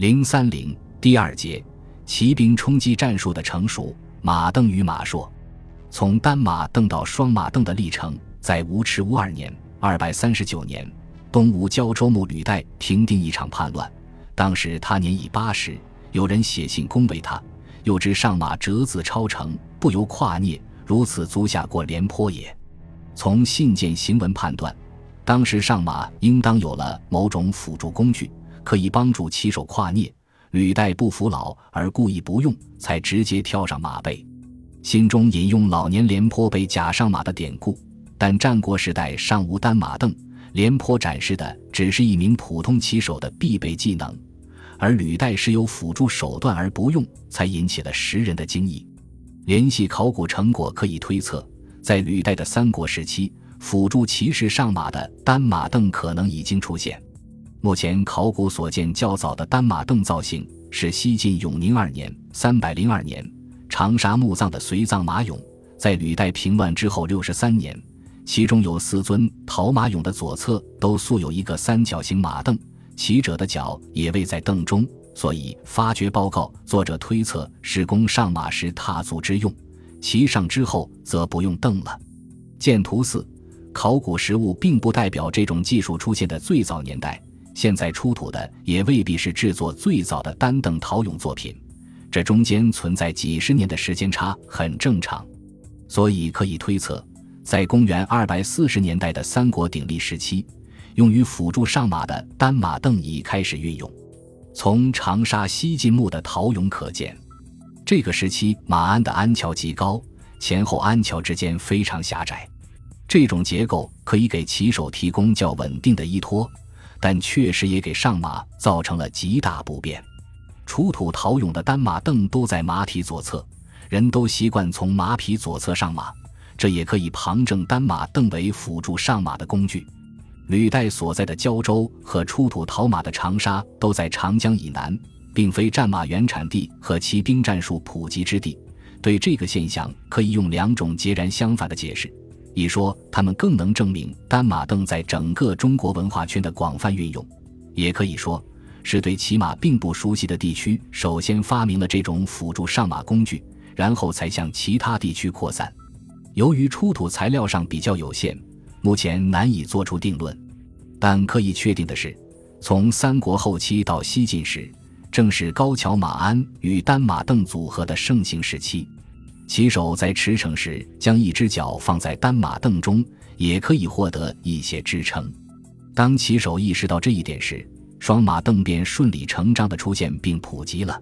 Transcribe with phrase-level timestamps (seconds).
[0.00, 1.62] 零三零第二节，
[2.06, 3.94] 骑兵冲击战术的成熟。
[4.22, 5.30] 马镫与马硕，
[5.90, 10.90] 从单马镫到双马镫的历程，在吴持乌二年（二百三十九年），
[11.30, 13.92] 东吴胶州牧吕岱平定一场叛乱。
[14.34, 15.76] 当时他年已八十，
[16.12, 17.38] 有人写信恭维他，
[17.84, 22.56] 又知上马折子超城，不由跨聂，如此足下过廉颇也。
[23.14, 24.74] 从信件行文判断，
[25.26, 28.30] 当时上马应当有了某种辅助工具，
[28.64, 30.12] 可以帮助骑手跨聂。
[30.52, 34.26] 履带不服老而故意不用，才直接跳上马背。
[34.82, 37.78] 心中引用老年廉颇被假上马的典故，
[38.18, 40.12] 但战国时代尚无单马镫，
[40.54, 44.18] 廉颇展示的只是一名普通骑手的必备技能，
[44.76, 48.84] 而履带是有辅助手段而不用，才引起了时人的惊异。
[49.44, 51.48] 联系考古成果可以推测，
[51.80, 57.00] 在履带的三国时期，辅助骑士上马的单马镫可能已经出现。
[57.62, 63.22] 目前考古所见较早的单马镫造型是西晋永宁二年（三百零二年）
[63.68, 65.38] 长沙墓葬的随葬马俑，
[65.78, 67.78] 在履带平乱之后六十三年，
[68.24, 72.58] 其中有四尊陶马俑的左侧都塑有一个三角形马镫，
[72.96, 79.54] 骑者的脚也位在镫中，所以发掘报告作者推测是供上马时踏足之用，
[80.00, 82.00] 骑上之后则不用镫了。
[82.58, 83.26] 见图四，
[83.70, 87.22] 考古实物并不代表这种技术出现的最早年代。
[87.60, 91.54] 现在出土的也未必是制作最早的单凳陶俑作品，
[92.10, 95.22] 这中间存在几十年的时间差很正常，
[95.86, 97.06] 所以可以推测，
[97.44, 100.46] 在公元二百四十年代的三国鼎立时期，
[100.94, 103.92] 用于辅助上马的单马凳已开始运用。
[104.54, 107.14] 从长沙西晋墓的陶俑可见，
[107.84, 110.02] 这个时期马鞍的鞍桥极高，
[110.38, 112.48] 前后鞍桥之间非常狭窄，
[113.06, 116.50] 这种结构可以给骑手提供较稳定的依托。
[117.00, 120.02] 但确实也给上马造成了极大不便。
[120.66, 123.44] 出土陶俑的单马镫都在马体左侧，
[123.88, 126.12] 人都习惯从马匹左侧上马，
[126.56, 129.84] 这也可以旁证单马镫为辅助上马的工具。
[130.46, 134.96] 履带所在的胶州和出土陶马的长沙都在长江以南，
[135.32, 138.58] 并非战马原产地和骑兵战术普及之地。
[139.00, 142.12] 对这个现象，可以用两种截然相反的解释。
[142.54, 147.24] 一说，他们更能证明单马镫在整个中国文化圈的广泛运用；
[147.74, 148.42] 也可以说，
[148.82, 153.42] 是对骑马并不熟悉的地区首先发明了这种辅助上马工具，
[153.76, 155.72] 然后才向其他地区扩散。
[156.34, 158.38] 由于出土材料上比较有限，
[158.82, 160.36] 目前难以做出定论。
[160.98, 162.16] 但可以确定的是，
[162.60, 164.70] 从三国后期到西晋时，
[165.10, 168.86] 正是高桥马鞍与单马镫组合的盛行时期。
[169.50, 173.04] 骑手在驰骋时，将一只脚放在单马镫中，
[173.36, 175.28] 也可以获得一些支撑。
[175.92, 177.68] 当骑手意识到这一点时，
[177.98, 180.96] 双马镫便顺理成章地出现并普及了。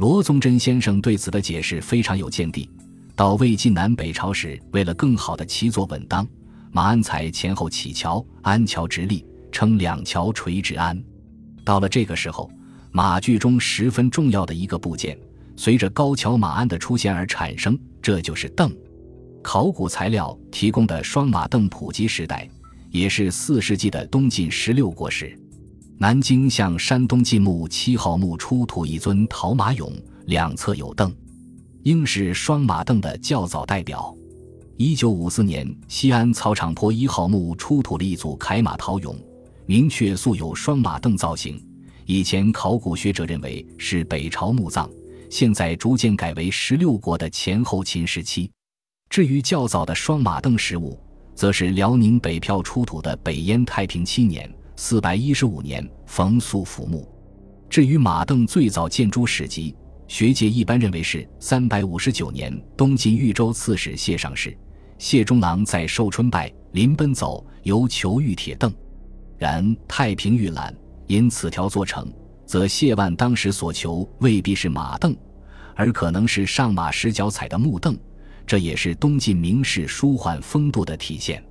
[0.00, 2.68] 罗宗珍先生对此的解释非常有见地。
[3.14, 6.26] 到魏晋南北朝时，为了更好地骑坐稳当，
[6.72, 11.00] 马鞍才前后起桥，鞍桥直立，称两桥垂直鞍。
[11.62, 12.50] 到了这个时候，
[12.90, 15.16] 马具中十分重要的一个部件。
[15.56, 18.70] 随着高桥马鞍的出现而产生，这就是凳。
[19.42, 22.48] 考古材料提供的双马凳普及时代，
[22.90, 25.38] 也是四世纪的东晋十六国时。
[25.98, 29.90] 南京向山东晋墓七号墓出土一尊陶马俑，
[30.26, 31.10] 两侧有凳，
[31.84, 34.14] 应是双马镫的较早代表。
[34.76, 39.16] 一九五四年，西安草场坡一号墓出土了一组铠马陶俑，
[39.64, 41.58] 明确塑有双马镫造型。
[42.04, 44.90] 以前考古学者认为是北朝墓葬。
[45.30, 48.50] 现在逐渐改为十六国的前后秦时期。
[49.08, 50.98] 至于较早的双马镫实物，
[51.34, 57.08] 则是辽宁北票出土的北燕太平七年（四百一十五年）冯素府墓。
[57.68, 59.74] 至于马镫最早建筑史籍，
[60.08, 64.56] 学界一般认为是三百五十九年东晋豫州刺史谢尚氏、
[64.98, 68.72] 谢中郎在寿春拜临奔走，由求玉铁镫，
[69.38, 70.74] 然太平御览
[71.06, 72.12] 因此条做成。
[72.46, 75.14] 则谢万当时所求未必是马镫，
[75.74, 77.96] 而可能是上马时脚踩的木镫，
[78.46, 81.44] 这也是东晋名士舒缓风度的体现。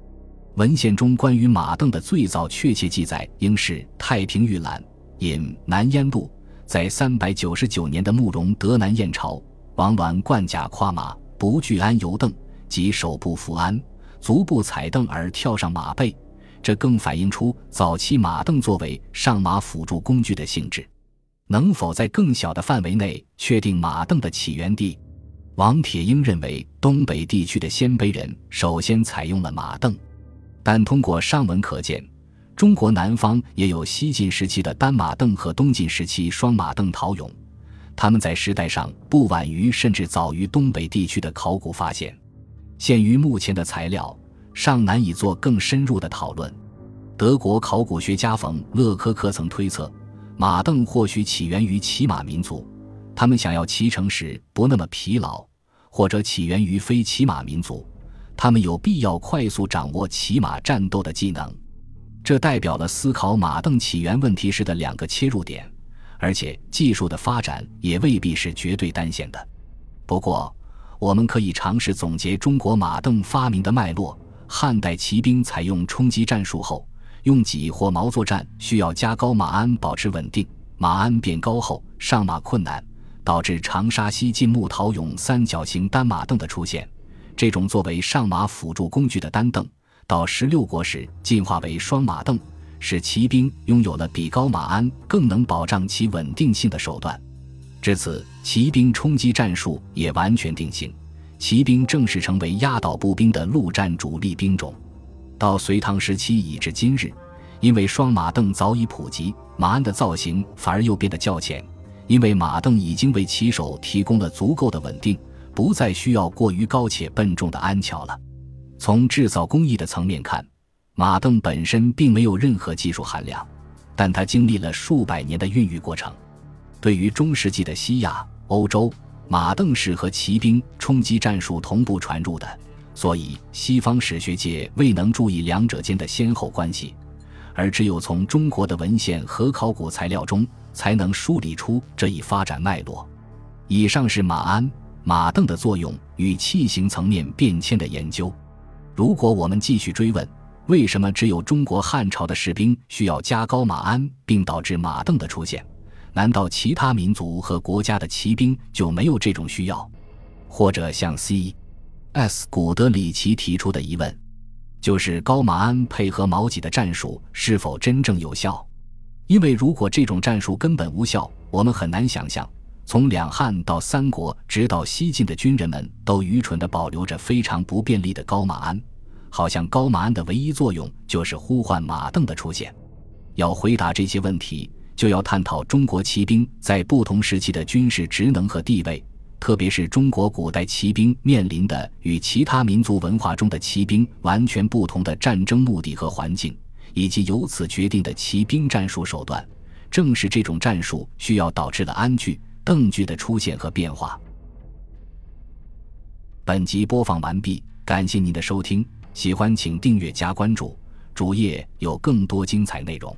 [0.55, 4.81] 文献中关于马镫的最早确切记载，应是《太平御览》
[5.19, 6.31] 引《南燕录》，
[6.65, 9.43] 在三百九十九年的慕容德南燕朝，
[9.75, 12.33] 王鸾冠甲跨马，不惧鞍游镫，
[12.69, 13.77] 即手部扶鞍，
[14.21, 16.15] 足部踩镫而跳上马背。
[16.65, 20.83] 这更反映出早期马镫作为上马辅助工具的性质。
[21.45, 24.97] 能否在更小的范围内确定马镫的起源地？
[25.57, 29.95] 王铁英认为，东北地区的鲜卑人首先采用了马镫，
[30.63, 32.03] 但通过上文可见，
[32.55, 37.29] 中国南方也有西晋时期的单马镫和东晋时期双马镫陶俑，
[37.95, 42.17] 他们在时代上不晚于甚至早于东北地区的考古发现。
[42.79, 44.17] 限于目前的材料，
[44.55, 46.51] 尚难以做更深入的讨论。
[47.17, 49.91] 德国考古学家冯勒科克曾推测，
[50.37, 52.67] 马镫或许起源于骑马民族，
[53.13, 55.45] 他们想要骑乘时不那么疲劳；
[55.89, 57.87] 或者起源于非骑马民族，
[58.35, 61.53] 他们有必要快速掌握骑马战斗的技能。
[62.23, 65.69] 这代表了思考马镫起源问题时的两个切入点，
[66.17, 69.47] 而且技术的发展也未必是绝对单线的。
[70.05, 70.53] 不过，
[70.97, 74.17] 我们可以尝试总结中国马镫发明的脉络：
[74.47, 76.87] 汉代骑兵采用冲击战术后，
[77.23, 80.45] 用戟或矛作战需要加高马鞍保持稳定，
[80.77, 82.83] 马鞍变高后上马困难，
[83.23, 86.87] 导致长沙西晋木陶俑三角形单马镫的出现。
[87.35, 89.65] 这种作为上马辅助工具的单镫。
[90.07, 92.39] 到十六国时进化为双马镫，
[92.79, 97.19] 使骑兵拥有了比高马鞍更能保障其稳定性的手段。
[97.81, 100.93] 至此，骑兵冲击战术也完全定型，
[101.37, 104.73] 骑兵正式成为压倒步兵的陆战主力兵种。
[105.37, 107.11] 到隋唐时期以至今日，
[107.59, 111.63] 因为双马镫早已普及，马鞍的造型反而又变得较浅，
[112.07, 115.17] 因为马镫已经为骑手提供了足够的稳定，
[115.53, 118.19] 不再需要过于高且笨重的鞍桥了。
[118.77, 120.45] 从制造工艺的层面看，
[120.95, 123.45] 马镫本身并没有任何技术含量，
[123.95, 126.13] 但它经历了数百年的孕育过程。
[126.79, 128.91] 对于中世纪的西亚、欧洲，
[129.27, 132.59] 马镫是和骑兵冲击战术同步传入的，
[132.93, 136.93] 所以西方史学界未能注意两者间的先后关系，
[137.53, 143.07] 而只有从中国的文献和考古材料中才能梳理出这一发展脉络。
[143.67, 144.71] 以上是马鞍、
[145.03, 148.31] 马镫的作用与器形层面变迁的研究。
[148.95, 150.27] 如果我们继续追问，
[150.67, 155.65] 为什么只有中国汉朝的士兵需要加高马鞍，并导致马镫的出现？
[156.15, 159.87] 难道其他民族和国家的骑兵就没有这种需要？
[160.47, 162.47] 或者像 C.S.
[162.49, 164.17] 古德里奇提出的疑问，
[164.79, 168.65] 就是高马鞍配合矛戟的战术是否真正有效？
[169.27, 172.49] 因为如果这种战术根本无效，我们很难想象。
[172.85, 178.81] 从两汉到三国，直到西晋的军人们都愚蠢地保留着非常不便利的高马鞍，
[179.29, 182.73] 好像高马鞍的唯一作用就是呼唤马镫的出现。
[183.33, 189.03] 要回答这些问题，就要探讨中国骑兵在不同时期的军事职能和地位，
[189.39, 196.57] 特别是中国古代骑兵面临的与其他民族文化中的骑兵完全不同的战争目的和环境，
[196.93, 199.45] 以及由此决定的骑兵战术手段。
[199.91, 202.39] 正是这种战术需要导致了鞍具。
[202.65, 204.19] 邓具的出现和变化。
[206.43, 208.83] 本集播放完毕，感谢您的收听，
[209.13, 210.75] 喜欢请订阅加关注，
[211.13, 213.15] 主页有更多精彩内容。